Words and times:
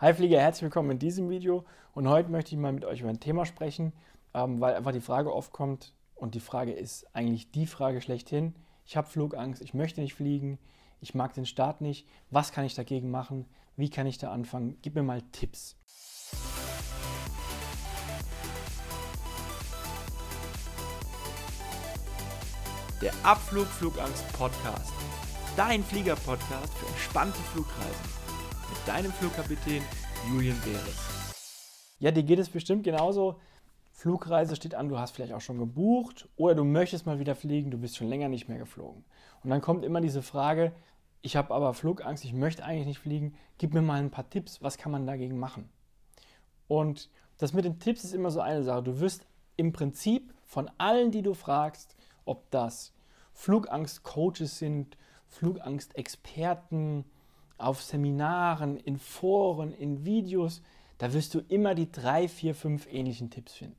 Hi 0.00 0.14
Flieger, 0.14 0.40
herzlich 0.40 0.62
willkommen 0.62 0.92
in 0.92 0.98
diesem 0.98 1.28
Video 1.28 1.66
und 1.92 2.08
heute 2.08 2.30
möchte 2.30 2.54
ich 2.54 2.58
mal 2.58 2.72
mit 2.72 2.86
euch 2.86 3.02
über 3.02 3.10
ein 3.10 3.20
Thema 3.20 3.44
sprechen, 3.44 3.92
ähm, 4.32 4.58
weil 4.58 4.74
einfach 4.74 4.92
die 4.92 5.02
Frage 5.02 5.30
oft 5.30 5.52
kommt 5.52 5.92
und 6.14 6.34
die 6.34 6.40
Frage 6.40 6.72
ist 6.72 7.06
eigentlich 7.14 7.50
die 7.50 7.66
Frage 7.66 8.00
schlechthin. 8.00 8.54
Ich 8.86 8.96
habe 8.96 9.06
Flugangst, 9.06 9.60
ich 9.60 9.74
möchte 9.74 10.00
nicht 10.00 10.14
fliegen, 10.14 10.58
ich 11.02 11.14
mag 11.14 11.34
den 11.34 11.44
Start 11.44 11.82
nicht. 11.82 12.08
Was 12.30 12.50
kann 12.50 12.64
ich 12.64 12.74
dagegen 12.74 13.10
machen? 13.10 13.44
Wie 13.76 13.90
kann 13.90 14.06
ich 14.06 14.16
da 14.16 14.32
anfangen? 14.32 14.78
Gib 14.80 14.94
mir 14.94 15.02
mal 15.02 15.20
Tipps. 15.32 15.76
Der 23.02 23.12
Abflug 23.22 23.66
Flugangst 23.66 24.32
Podcast. 24.32 24.94
Dein 25.58 25.84
Flieger-Podcast 25.84 26.72
für 26.72 26.86
entspannte 26.86 27.38
Flugreisen 27.52 28.29
mit 28.70 28.88
deinem 28.88 29.12
Flugkapitän 29.12 29.82
Julian 30.30 30.56
Beres. 30.60 31.34
Ja, 31.98 32.12
dir 32.12 32.22
geht 32.22 32.38
es 32.38 32.48
bestimmt 32.48 32.84
genauso. 32.84 33.40
Flugreise 33.90 34.56
steht 34.56 34.74
an, 34.74 34.88
du 34.88 34.98
hast 34.98 35.10
vielleicht 35.10 35.32
auch 35.32 35.40
schon 35.40 35.58
gebucht 35.58 36.28
oder 36.36 36.54
du 36.54 36.64
möchtest 36.64 37.04
mal 37.04 37.18
wieder 37.18 37.34
fliegen, 37.34 37.70
du 37.70 37.78
bist 37.78 37.96
schon 37.96 38.08
länger 38.08 38.28
nicht 38.28 38.48
mehr 38.48 38.58
geflogen. 38.58 39.04
Und 39.42 39.50
dann 39.50 39.60
kommt 39.60 39.84
immer 39.84 40.00
diese 40.00 40.22
Frage, 40.22 40.72
ich 41.20 41.36
habe 41.36 41.52
aber 41.52 41.74
Flugangst, 41.74 42.24
ich 42.24 42.32
möchte 42.32 42.64
eigentlich 42.64 42.86
nicht 42.86 43.00
fliegen, 43.00 43.34
gib 43.58 43.74
mir 43.74 43.82
mal 43.82 43.98
ein 43.98 44.10
paar 44.10 44.30
Tipps, 44.30 44.62
was 44.62 44.78
kann 44.78 44.92
man 44.92 45.06
dagegen 45.06 45.38
machen? 45.38 45.68
Und 46.68 47.10
das 47.36 47.52
mit 47.52 47.64
den 47.64 47.78
Tipps 47.78 48.04
ist 48.04 48.14
immer 48.14 48.30
so 48.30 48.40
eine 48.40 48.62
Sache. 48.62 48.82
Du 48.82 49.00
wirst 49.00 49.26
im 49.56 49.72
Prinzip 49.72 50.32
von 50.46 50.70
allen, 50.78 51.10
die 51.10 51.22
du 51.22 51.34
fragst, 51.34 51.96
ob 52.24 52.50
das 52.50 52.94
Flugangst-Coaches 53.34 54.58
sind, 54.58 54.96
Flugangst-Experten, 55.28 57.04
auf 57.60 57.82
Seminaren, 57.82 58.76
in 58.76 58.98
Foren, 58.98 59.72
in 59.72 60.04
Videos, 60.04 60.62
da 60.98 61.12
wirst 61.12 61.34
du 61.34 61.40
immer 61.48 61.74
die 61.74 61.90
drei, 61.90 62.28
vier, 62.28 62.54
fünf 62.54 62.86
ähnlichen 62.92 63.30
Tipps 63.30 63.54
finden. 63.54 63.76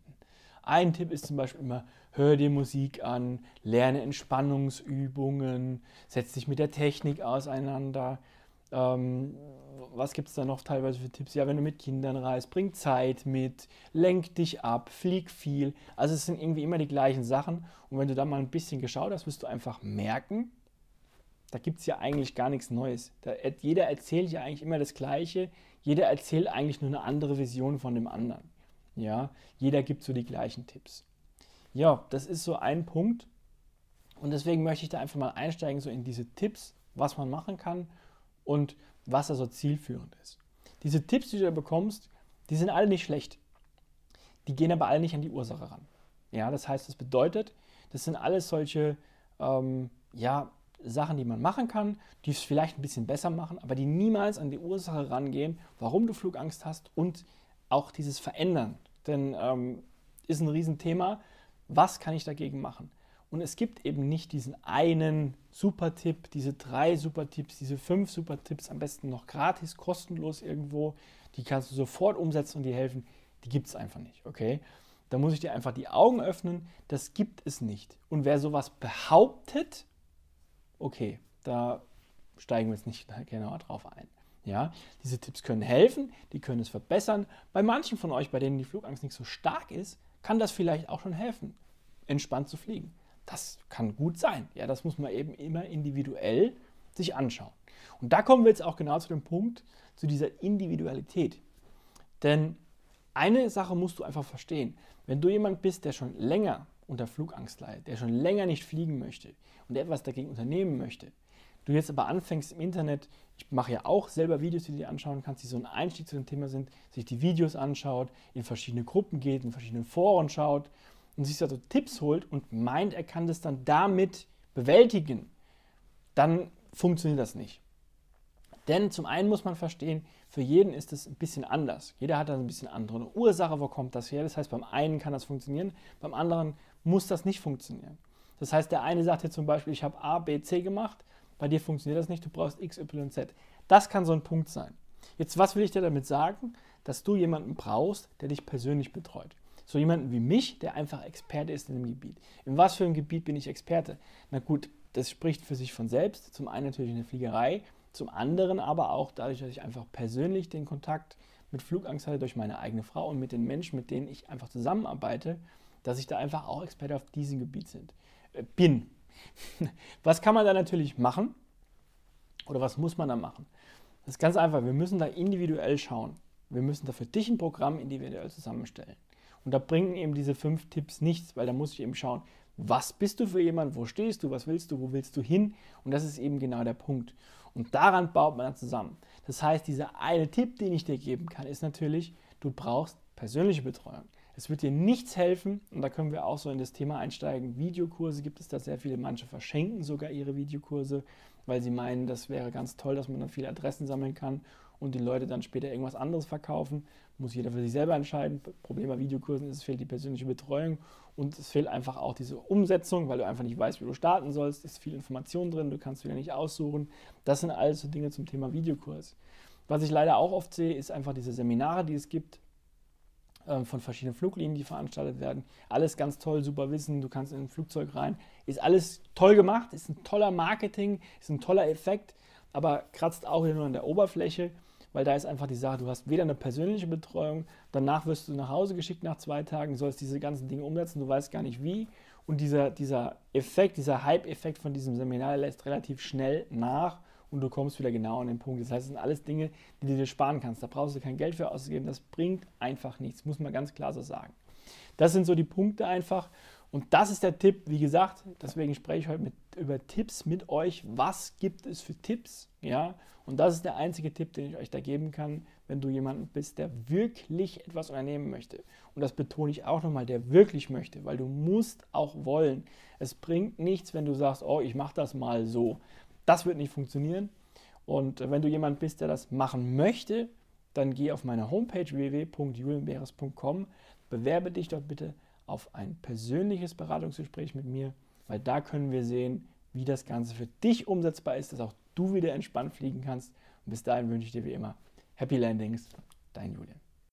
Ein 0.63 0.93
Tipp 0.93 1.11
ist 1.11 1.27
zum 1.27 1.37
Beispiel 1.37 1.61
immer, 1.61 1.85
hör 2.11 2.37
dir 2.37 2.49
Musik 2.49 3.03
an, 3.03 3.39
lerne 3.63 4.01
Entspannungsübungen, 4.01 5.81
setz 6.07 6.33
dich 6.33 6.47
mit 6.47 6.59
der 6.59 6.71
Technik 6.71 7.21
auseinander. 7.21 8.19
Ähm, 8.71 9.35
was 9.93 10.13
gibt 10.13 10.29
es 10.29 10.35
da 10.35 10.45
noch 10.45 10.61
teilweise 10.61 10.99
für 10.99 11.09
Tipps? 11.09 11.33
Ja, 11.33 11.47
wenn 11.47 11.57
du 11.57 11.63
mit 11.63 11.79
Kindern 11.79 12.15
reist, 12.15 12.49
bring 12.49 12.73
Zeit 12.73 13.25
mit, 13.25 13.67
lenk 13.93 14.35
dich 14.35 14.63
ab, 14.63 14.89
flieg 14.89 15.29
viel. 15.29 15.73
Also 15.95 16.13
es 16.13 16.25
sind 16.25 16.41
irgendwie 16.41 16.63
immer 16.63 16.77
die 16.77 16.87
gleichen 16.87 17.23
Sachen. 17.23 17.65
Und 17.89 17.99
wenn 17.99 18.07
du 18.07 18.15
da 18.15 18.25
mal 18.25 18.39
ein 18.39 18.49
bisschen 18.49 18.81
geschaut 18.81 19.11
hast, 19.11 19.27
wirst 19.27 19.43
du 19.43 19.47
einfach 19.47 19.81
merken, 19.81 20.51
da 21.51 21.59
gibt 21.59 21.81
es 21.81 21.85
ja 21.85 21.99
eigentlich 21.99 22.33
gar 22.33 22.49
nichts 22.49 22.71
Neues. 22.71 23.11
Da, 23.21 23.33
jeder 23.59 23.85
erzählt 23.87 24.31
ja 24.31 24.41
eigentlich 24.41 24.61
immer 24.61 24.79
das 24.79 24.93
Gleiche. 24.93 25.51
Jeder 25.83 26.07
erzählt 26.07 26.47
eigentlich 26.47 26.81
nur 26.81 26.89
eine 26.89 27.01
andere 27.01 27.37
Vision 27.37 27.77
von 27.79 27.93
dem 27.93 28.07
anderen. 28.07 28.49
Ja, 28.95 29.29
jeder 29.57 29.83
gibt 29.83 30.03
so 30.03 30.13
die 30.13 30.25
gleichen 30.25 30.65
Tipps. 30.65 31.05
Ja, 31.73 32.05
das 32.09 32.25
ist 32.25 32.43
so 32.43 32.55
ein 32.55 32.85
Punkt. 32.85 33.27
Und 34.15 34.31
deswegen 34.31 34.63
möchte 34.63 34.83
ich 34.83 34.89
da 34.89 34.99
einfach 34.99 35.19
mal 35.19 35.29
einsteigen, 35.29 35.81
so 35.81 35.89
in 35.89 36.03
diese 36.03 36.25
Tipps, 36.35 36.73
was 36.95 37.17
man 37.17 37.29
machen 37.29 37.57
kann 37.57 37.89
und 38.43 38.75
was 39.05 39.27
da 39.27 39.35
so 39.35 39.47
zielführend 39.47 40.15
ist. 40.21 40.37
Diese 40.83 41.05
Tipps, 41.05 41.29
die 41.29 41.37
du 41.37 41.45
da 41.45 41.51
bekommst, 41.51 42.09
die 42.49 42.55
sind 42.55 42.69
alle 42.69 42.87
nicht 42.87 43.03
schlecht. 43.03 43.39
Die 44.47 44.55
gehen 44.55 44.71
aber 44.71 44.87
alle 44.87 44.99
nicht 44.99 45.15
an 45.15 45.21
die 45.21 45.29
Ursache 45.29 45.69
ran. 45.69 45.87
Ja, 46.31 46.49
das 46.51 46.67
heißt, 46.67 46.87
das 46.87 46.95
bedeutet, 46.95 47.53
das 47.91 48.05
sind 48.05 48.15
alles 48.15 48.47
solche, 48.47 48.97
ähm, 49.39 49.89
ja, 50.13 50.51
Sachen, 50.85 51.17
die 51.17 51.25
man 51.25 51.41
machen 51.41 51.67
kann, 51.67 51.99
die 52.25 52.31
es 52.31 52.39
vielleicht 52.39 52.77
ein 52.77 52.81
bisschen 52.81 53.07
besser 53.07 53.29
machen, 53.29 53.59
aber 53.59 53.75
die 53.75 53.85
niemals 53.85 54.37
an 54.37 54.49
die 54.49 54.59
Ursache 54.59 55.09
rangehen, 55.09 55.59
warum 55.79 56.07
du 56.07 56.13
Flugangst 56.13 56.65
hast 56.65 56.91
und 56.95 57.25
auch 57.69 57.91
dieses 57.91 58.19
Verändern. 58.19 58.77
Denn 59.07 59.35
ähm, 59.39 59.83
ist 60.27 60.41
ein 60.41 60.47
Riesenthema. 60.47 61.21
Was 61.67 61.99
kann 61.99 62.13
ich 62.13 62.23
dagegen 62.23 62.61
machen? 62.61 62.91
Und 63.29 63.39
es 63.41 63.55
gibt 63.55 63.85
eben 63.85 64.09
nicht 64.09 64.33
diesen 64.33 64.61
einen 64.63 65.35
Super-Tipp, 65.51 66.29
diese 66.31 66.53
drei 66.53 66.97
Super-Tipps, 66.97 67.59
diese 67.59 67.77
fünf 67.77 68.11
Super-Tipps, 68.11 68.69
am 68.69 68.79
besten 68.79 69.09
noch 69.09 69.25
gratis, 69.25 69.77
kostenlos 69.77 70.41
irgendwo. 70.41 70.95
Die 71.35 71.43
kannst 71.43 71.71
du 71.71 71.75
sofort 71.75 72.17
umsetzen 72.17 72.57
und 72.57 72.63
dir 72.63 72.75
helfen. 72.75 73.05
Die 73.45 73.49
gibt 73.49 73.67
es 73.67 73.75
einfach 73.75 74.01
nicht, 74.01 74.25
okay? 74.25 74.59
Da 75.09 75.17
muss 75.17 75.33
ich 75.33 75.39
dir 75.39 75.53
einfach 75.53 75.71
die 75.71 75.87
Augen 75.87 76.21
öffnen. 76.21 76.67
Das 76.89 77.13
gibt 77.13 77.41
es 77.45 77.61
nicht. 77.61 77.97
Und 78.09 78.25
wer 78.25 78.37
sowas 78.37 78.69
behauptet, 78.69 79.85
okay, 80.81 81.19
da 81.43 81.81
steigen 82.37 82.69
wir 82.69 82.75
jetzt 82.75 82.87
nicht 82.87 83.07
genauer 83.27 83.59
drauf 83.59 83.85
ein. 83.85 84.07
Ja, 84.43 84.73
diese 85.03 85.19
Tipps 85.19 85.43
können 85.43 85.61
helfen, 85.61 86.11
die 86.33 86.39
können 86.39 86.61
es 86.61 86.69
verbessern. 86.69 87.27
Bei 87.53 87.61
manchen 87.61 87.97
von 87.97 88.11
euch, 88.11 88.31
bei 88.31 88.39
denen 88.39 88.57
die 88.57 88.63
Flugangst 88.63 89.03
nicht 89.03 89.13
so 89.13 89.23
stark 89.23 89.69
ist, 89.69 89.99
kann 90.23 90.39
das 90.39 90.51
vielleicht 90.51 90.89
auch 90.89 91.01
schon 91.01 91.13
helfen, 91.13 91.55
entspannt 92.07 92.49
zu 92.49 92.57
fliegen. 92.57 92.91
Das 93.27 93.59
kann 93.69 93.95
gut 93.95 94.17
sein. 94.17 94.47
Ja, 94.55 94.65
das 94.65 94.83
muss 94.83 94.97
man 94.97 95.11
eben 95.11 95.33
immer 95.35 95.65
individuell 95.65 96.55
sich 96.95 97.15
anschauen. 97.15 97.51
Und 98.01 98.11
da 98.13 98.23
kommen 98.23 98.43
wir 98.43 98.49
jetzt 98.49 98.63
auch 98.63 98.75
genau 98.75 98.99
zu 98.99 99.09
dem 99.09 99.21
Punkt, 99.21 99.63
zu 99.95 100.07
dieser 100.07 100.41
Individualität. 100.41 101.39
Denn 102.23 102.57
eine 103.13 103.49
Sache 103.49 103.75
musst 103.75 103.99
du 103.99 104.03
einfach 104.03 104.25
verstehen. 104.25 104.77
Wenn 105.05 105.21
du 105.21 105.29
jemand 105.29 105.61
bist, 105.61 105.85
der 105.85 105.91
schon 105.91 106.17
länger 106.17 106.65
unter 106.91 107.07
Flugangst 107.07 107.61
leidet, 107.61 107.87
der 107.87 107.95
schon 107.95 108.09
länger 108.09 108.45
nicht 108.45 108.65
fliegen 108.65 108.99
möchte 108.99 109.33
und 109.69 109.77
etwas 109.77 110.03
dagegen 110.03 110.29
unternehmen 110.29 110.77
möchte, 110.77 111.11
du 111.65 111.71
jetzt 111.71 111.89
aber 111.89 112.07
anfängst 112.07 112.51
im 112.51 112.59
Internet, 112.59 113.07
ich 113.37 113.49
mache 113.49 113.71
ja 113.71 113.85
auch 113.85 114.09
selber 114.09 114.41
Videos, 114.41 114.65
die 114.65 114.71
du 114.73 114.77
dir 114.79 114.89
anschauen 114.89 115.23
kannst, 115.23 115.41
die 115.41 115.47
so 115.47 115.57
ein 115.57 115.65
Einstieg 115.65 116.07
zu 116.07 116.15
dem 116.15 116.25
Thema 116.25 116.49
sind, 116.49 116.69
sich 116.91 117.05
die 117.05 117.21
Videos 117.21 117.55
anschaut, 117.55 118.09
in 118.33 118.43
verschiedene 118.43 118.83
Gruppen 118.83 119.19
geht, 119.19 119.43
in 119.43 119.51
verschiedenen 119.51 119.85
Foren 119.85 120.29
schaut 120.29 120.69
und 121.15 121.25
sich 121.25 121.41
also 121.41 121.59
Tipps 121.69 122.01
holt 122.01 122.29
und 122.31 122.51
meint, 122.51 122.93
er 122.93 123.03
kann 123.03 123.25
das 123.25 123.39
dann 123.39 123.63
damit 123.63 124.27
bewältigen, 124.53 125.31
dann 126.13 126.51
funktioniert 126.73 127.19
das 127.19 127.35
nicht. 127.35 127.61
Denn 128.67 128.91
zum 128.91 129.05
einen 129.05 129.29
muss 129.29 129.43
man 129.43 129.55
verstehen, 129.55 130.05
für 130.29 130.41
jeden 130.41 130.73
ist 130.73 130.93
es 130.93 131.07
ein 131.07 131.15
bisschen 131.15 131.43
anders. 131.43 131.93
Jeder 131.99 132.17
hat 132.17 132.29
da 132.29 132.35
ein 132.35 132.47
bisschen 132.47 132.67
andere 132.67 133.13
Ursache, 133.17 133.59
wo 133.59 133.67
kommt 133.67 133.95
das 133.95 134.11
her. 134.11 134.23
Das 134.23 134.37
heißt, 134.37 134.49
beim 134.49 134.63
einen 134.63 134.99
kann 134.99 135.11
das 135.11 135.25
funktionieren, 135.25 135.73
beim 135.99 136.13
anderen 136.13 136.53
muss 136.83 137.07
das 137.07 137.25
nicht 137.25 137.39
funktionieren. 137.39 137.97
Das 138.39 138.53
heißt, 138.53 138.71
der 138.71 138.81
eine 138.81 139.03
sagt 139.03 139.23
jetzt 139.23 139.35
zum 139.35 139.45
Beispiel, 139.45 139.73
ich 139.73 139.83
habe 139.83 140.01
A, 140.03 140.19
B, 140.19 140.41
C 140.41 140.61
gemacht, 140.61 140.97
bei 141.37 141.47
dir 141.47 141.59
funktioniert 141.59 141.99
das 141.99 142.09
nicht, 142.09 142.25
du 142.25 142.29
brauchst 142.29 142.61
X, 142.61 142.77
Y, 142.77 143.11
Z. 143.11 143.33
Das 143.67 143.89
kann 143.89 144.05
so 144.05 144.13
ein 144.13 144.23
Punkt 144.23 144.49
sein. 144.49 144.73
Jetzt, 145.17 145.37
was 145.37 145.55
will 145.55 145.63
ich 145.63 145.71
dir 145.71 145.81
damit 145.81 146.05
sagen? 146.05 146.53
Dass 146.83 147.03
du 147.03 147.15
jemanden 147.15 147.55
brauchst, 147.55 148.09
der 148.21 148.29
dich 148.29 148.45
persönlich 148.45 148.93
betreut. 148.93 149.35
So 149.65 149.77
jemanden 149.77 150.11
wie 150.11 150.19
mich, 150.19 150.59
der 150.59 150.73
einfach 150.73 151.03
Experte 151.03 151.53
ist 151.53 151.69
in 151.69 151.75
dem 151.75 151.85
Gebiet. 151.85 152.17
In 152.45 152.57
was 152.57 152.75
für 152.75 152.85
einem 152.85 152.93
Gebiet 152.93 153.25
bin 153.25 153.35
ich 153.35 153.47
Experte? 153.47 153.97
Na 154.29 154.39
gut, 154.39 154.69
das 154.93 155.09
spricht 155.09 155.45
für 155.45 155.55
sich 155.55 155.73
von 155.73 155.87
selbst. 155.87 156.33
Zum 156.33 156.47
einen 156.47 156.65
natürlich 156.65 156.91
in 156.91 156.97
der 156.97 157.05
Fliegerei, 157.05 157.63
zum 157.93 158.09
anderen 158.09 158.59
aber 158.59 158.91
auch 158.91 159.11
dadurch, 159.11 159.39
dass 159.39 159.49
ich 159.49 159.61
einfach 159.61 159.85
persönlich 159.91 160.49
den 160.49 160.65
Kontakt 160.65 161.15
mit 161.51 161.61
Flugangst 161.61 162.07
hatte 162.07 162.19
durch 162.19 162.35
meine 162.35 162.59
eigene 162.59 162.83
Frau 162.83 163.09
und 163.09 163.19
mit 163.19 163.31
den 163.31 163.45
Menschen, 163.45 163.75
mit 163.75 163.91
denen 163.91 164.07
ich 164.07 164.29
einfach 164.29 164.49
zusammenarbeite, 164.49 165.37
dass 165.83 165.99
ich 165.99 166.07
da 166.07 166.17
einfach 166.17 166.47
auch 166.47 166.63
Experte 166.63 166.95
auf 166.95 167.09
diesem 167.11 167.39
Gebiet 167.39 167.67
sind, 167.67 167.93
äh, 168.33 168.43
bin. 168.43 168.89
Was 170.03 170.21
kann 170.21 170.35
man 170.35 170.45
da 170.45 170.53
natürlich 170.53 170.97
machen? 170.97 171.35
Oder 172.47 172.59
was 172.59 172.77
muss 172.77 172.97
man 172.97 173.07
da 173.07 173.15
machen? 173.15 173.45
Das 174.05 174.15
ist 174.15 174.19
ganz 174.19 174.35
einfach. 174.35 174.63
Wir 174.65 174.73
müssen 174.73 174.97
da 174.97 175.05
individuell 175.05 175.77
schauen. 175.77 176.15
Wir 176.49 176.61
müssen 176.61 176.87
da 176.87 176.91
für 176.91 177.05
dich 177.05 177.29
ein 177.29 177.37
Programm 177.37 177.79
individuell 177.79 178.29
zusammenstellen. 178.31 178.95
Und 179.45 179.53
da 179.53 179.59
bringen 179.59 179.95
eben 179.95 180.13
diese 180.13 180.35
fünf 180.35 180.69
Tipps 180.69 181.01
nichts, 181.01 181.37
weil 181.37 181.45
da 181.45 181.53
muss 181.53 181.73
ich 181.73 181.81
eben 181.81 181.95
schauen, 181.95 182.23
was 182.57 182.93
bist 182.93 183.19
du 183.19 183.27
für 183.27 183.41
jemand, 183.41 183.75
wo 183.75 183.85
stehst 183.85 184.23
du, 184.23 184.29
was 184.29 184.47
willst 184.47 184.71
du, 184.71 184.79
wo 184.79 184.91
willst 184.91 185.15
du 185.17 185.21
hin? 185.21 185.55
Und 185.83 185.91
das 185.91 186.03
ist 186.03 186.17
eben 186.17 186.39
genau 186.39 186.63
der 186.63 186.73
Punkt. 186.73 187.15
Und 187.53 187.73
daran 187.73 188.13
baut 188.13 188.37
man 188.37 188.47
dann 188.47 188.55
zusammen. 188.55 188.97
Das 189.25 189.41
heißt, 189.41 189.67
dieser 189.67 189.99
eine 189.99 190.29
Tipp, 190.29 190.59
den 190.59 190.73
ich 190.73 190.85
dir 190.85 190.97
geben 190.97 191.27
kann, 191.27 191.47
ist 191.47 191.63
natürlich, 191.63 192.13
du 192.39 192.51
brauchst 192.51 192.97
persönliche 193.15 193.61
Betreuung. 193.61 194.03
Es 194.35 194.49
wird 194.49 194.61
dir 194.61 194.71
nichts 194.71 195.17
helfen, 195.17 195.61
und 195.71 195.81
da 195.81 195.89
können 195.89 196.11
wir 196.11 196.25
auch 196.25 196.37
so 196.37 196.49
in 196.49 196.57
das 196.57 196.71
Thema 196.71 196.97
einsteigen. 196.97 197.57
Videokurse 197.57 198.21
gibt 198.21 198.39
es 198.39 198.47
da 198.47 198.59
sehr 198.59 198.77
viele, 198.77 198.97
manche 198.97 199.25
verschenken 199.25 199.83
sogar 199.83 200.11
ihre 200.11 200.35
Videokurse, 200.35 201.03
weil 201.45 201.61
sie 201.61 201.71
meinen, 201.71 202.07
das 202.07 202.29
wäre 202.29 202.51
ganz 202.51 202.77
toll, 202.77 202.95
dass 202.95 203.09
man 203.09 203.19
dann 203.19 203.29
viele 203.29 203.49
Adressen 203.49 203.87
sammeln 203.87 204.13
kann 204.13 204.41
und 204.79 204.95
die 204.95 204.99
Leute 204.99 205.27
dann 205.27 205.41
später 205.41 205.69
irgendwas 205.69 205.95
anderes 205.95 206.25
verkaufen. 206.25 206.85
Muss 207.17 207.35
jeder 207.35 207.51
für 207.51 207.61
sich 207.61 207.71
selber 207.71 207.93
entscheiden. 207.93 208.41
Problem 208.63 208.87
bei 208.87 208.97
Videokursen 208.97 209.49
ist, 209.49 209.57
es 209.57 209.63
fehlt 209.63 209.79
die 209.79 209.85
persönliche 209.85 210.25
Betreuung 210.25 210.79
und 211.15 211.37
es 211.37 211.51
fehlt 211.51 211.67
einfach 211.67 211.97
auch 211.97 212.13
diese 212.13 212.37
Umsetzung, 212.37 213.09
weil 213.09 213.19
du 213.19 213.25
einfach 213.25 213.43
nicht 213.43 213.59
weißt, 213.59 213.79
wie 213.79 213.85
du 213.85 213.93
starten 213.93 214.31
sollst. 214.31 214.65
Ist 214.65 214.79
viel 214.79 214.95
Information 214.95 215.51
drin, 215.51 215.69
du 215.69 215.77
kannst 215.77 216.03
wieder 216.03 216.15
nicht 216.15 216.31
aussuchen. 216.31 216.89
Das 217.25 217.41
sind 217.41 217.51
alles 217.51 217.81
so 217.81 217.87
Dinge 217.87 218.09
zum 218.09 218.25
Thema 218.25 218.53
Videokurs. 218.53 219.15
Was 219.67 219.83
ich 219.83 219.91
leider 219.91 220.17
auch 220.17 220.31
oft 220.31 220.53
sehe, 220.53 220.73
ist 220.73 220.91
einfach 220.91 221.13
diese 221.13 221.31
Seminare, 221.31 221.85
die 221.85 221.93
es 221.93 222.09
gibt 222.09 222.39
von 223.45 223.79
verschiedenen 223.79 224.15
Fluglinien, 224.15 224.55
die 224.55 224.63
veranstaltet 224.63 225.19
werden. 225.19 225.43
Alles 225.69 225.97
ganz 225.97 226.17
toll, 226.17 226.43
super 226.43 226.71
Wissen, 226.71 227.01
du 227.01 227.09
kannst 227.09 227.33
in 227.33 227.39
ein 227.39 227.49
Flugzeug 227.49 227.95
rein. 227.95 228.17
Ist 228.45 228.61
alles 228.61 229.01
toll 229.15 229.35
gemacht, 229.35 229.73
ist 229.73 229.89
ein 229.89 230.03
toller 230.03 230.31
Marketing, 230.31 230.99
ist 231.19 231.29
ein 231.29 231.41
toller 231.41 231.69
Effekt, 231.69 232.15
aber 232.53 232.83
kratzt 232.91 233.25
auch 233.25 233.45
nur 233.45 233.65
an 233.65 233.73
der 233.73 233.85
Oberfläche 233.85 234.51
weil 234.93 235.05
da 235.05 235.15
ist 235.15 235.25
einfach 235.25 235.47
die 235.47 235.55
Sache, 235.55 235.77
du 235.77 235.87
hast 235.87 236.09
weder 236.09 236.23
eine 236.23 236.35
persönliche 236.35 236.87
Betreuung, 236.87 237.45
danach 237.71 238.05
wirst 238.05 238.27
du 238.27 238.33
nach 238.33 238.49
Hause 238.49 238.75
geschickt 238.75 239.03
nach 239.03 239.17
zwei 239.17 239.43
Tagen, 239.43 239.77
sollst 239.77 240.01
diese 240.01 240.19
ganzen 240.19 240.47
Dinge 240.47 240.63
umsetzen, 240.63 240.99
du 240.99 241.07
weißt 241.07 241.31
gar 241.31 241.43
nicht 241.43 241.63
wie. 241.63 241.87
Und 242.27 242.39
dieser, 242.39 242.69
dieser 242.69 243.17
Effekt, 243.33 243.77
dieser 243.77 244.03
Hype-Effekt 244.03 244.59
von 244.59 244.73
diesem 244.73 244.95
Seminar 244.95 245.37
lässt 245.37 245.65
relativ 245.65 246.01
schnell 246.01 246.45
nach 246.49 246.99
und 247.31 247.41
du 247.41 247.49
kommst 247.49 247.79
wieder 247.79 247.91
genau 247.91 248.21
an 248.21 248.27
den 248.27 248.39
Punkt. 248.39 248.61
Das 248.61 248.71
heißt, 248.71 248.83
es 248.83 248.87
sind 248.89 248.97
alles 248.97 249.23
Dinge, 249.23 249.49
die 249.81 249.87
du 249.87 249.95
dir 249.95 250.05
sparen 250.05 250.39
kannst. 250.39 250.61
Da 250.61 250.67
brauchst 250.67 250.95
du 250.95 250.99
kein 250.99 251.17
Geld 251.17 251.35
für 251.35 251.49
auszugeben. 251.49 251.87
Das 251.87 251.99
bringt 251.99 252.45
einfach 252.59 252.99
nichts, 252.99 253.25
muss 253.25 253.39
man 253.39 253.51
ganz 253.53 253.73
klar 253.73 253.93
so 253.93 254.01
sagen. 254.01 254.33
Das 254.97 255.13
sind 255.13 255.25
so 255.25 255.33
die 255.33 255.43
Punkte 255.43 255.87
einfach. 255.87 256.29
Und 256.71 256.93
das 256.93 257.11
ist 257.11 257.23
der 257.23 257.37
Tipp, 257.37 257.63
wie 257.65 257.79
gesagt, 257.79 258.23
deswegen 258.41 258.75
spreche 258.75 258.99
ich 258.99 259.07
heute 259.07 259.23
mit, 259.23 259.33
über 259.57 259.85
Tipps 259.87 260.25
mit 260.25 260.47
euch. 260.49 260.83
Was 260.87 261.37
gibt 261.37 261.65
es 261.65 261.81
für 261.81 261.95
Tipps? 261.95 262.49
Ja, 262.61 262.95
und 263.25 263.37
das 263.37 263.55
ist 263.55 263.65
der 263.65 263.75
einzige 263.75 264.13
Tipp, 264.13 264.33
den 264.33 264.45
ich 264.45 264.57
euch 264.57 264.69
da 264.69 264.79
geben 264.79 265.11
kann, 265.11 265.45
wenn 265.67 265.81
du 265.81 265.89
jemand 265.89 266.33
bist, 266.33 266.57
der 266.57 266.69
wirklich 266.89 267.65
etwas 267.67 267.89
unternehmen 267.89 268.29
möchte. 268.29 268.63
Und 268.95 269.01
das 269.01 269.13
betone 269.13 269.51
ich 269.51 269.63
auch 269.63 269.83
nochmal, 269.83 270.05
der 270.05 270.31
wirklich 270.31 270.69
möchte, 270.69 271.05
weil 271.05 271.17
du 271.17 271.25
musst 271.25 271.85
auch 271.91 272.25
wollen. 272.25 272.65
Es 272.99 273.13
bringt 273.13 273.59
nichts, 273.59 273.93
wenn 273.93 274.05
du 274.05 274.13
sagst, 274.13 274.43
oh, 274.43 274.61
ich 274.61 274.75
mache 274.75 274.95
das 274.95 275.13
mal 275.13 275.45
so. 275.45 275.79
Das 276.25 276.45
wird 276.45 276.57
nicht 276.57 276.71
funktionieren. 276.71 277.29
Und 277.85 278.19
wenn 278.19 278.41
du 278.41 278.47
jemand 278.47 278.79
bist, 278.79 279.01
der 279.01 279.07
das 279.07 279.31
machen 279.31 279.75
möchte, 279.75 280.29
dann 280.73 280.93
geh 280.93 281.11
auf 281.11 281.23
meine 281.23 281.51
Homepage 281.51 281.85
www.julienbeeres.com, 281.85 283.67
bewerbe 284.09 284.51
dich 284.51 284.67
dort 284.67 284.87
bitte 284.87 285.13
auf 285.45 285.73
ein 285.73 285.95
persönliches 286.01 286.73
Beratungsgespräch 286.73 287.55
mit 287.55 287.65
mir, 287.65 287.93
weil 288.27 288.39
da 288.39 288.61
können 288.61 288.91
wir 288.91 289.03
sehen, 289.03 289.47
wie 289.73 289.85
das 289.85 290.05
Ganze 290.05 290.35
für 290.35 290.47
dich 290.63 290.87
umsetzbar 290.87 291.37
ist, 291.37 291.51
dass 291.51 291.59
auch 291.59 291.73
du 291.95 292.13
wieder 292.13 292.33
entspannt 292.33 292.73
fliegen 292.73 293.01
kannst. 293.01 293.33
Und 293.65 293.71
bis 293.71 293.83
dahin 293.83 294.09
wünsche 294.09 294.27
ich 294.27 294.31
dir 294.31 294.45
wie 294.45 294.53
immer 294.53 294.75
Happy 295.15 295.37
Landings, 295.37 295.89
dein 296.33 296.53
Julian. 296.53 296.80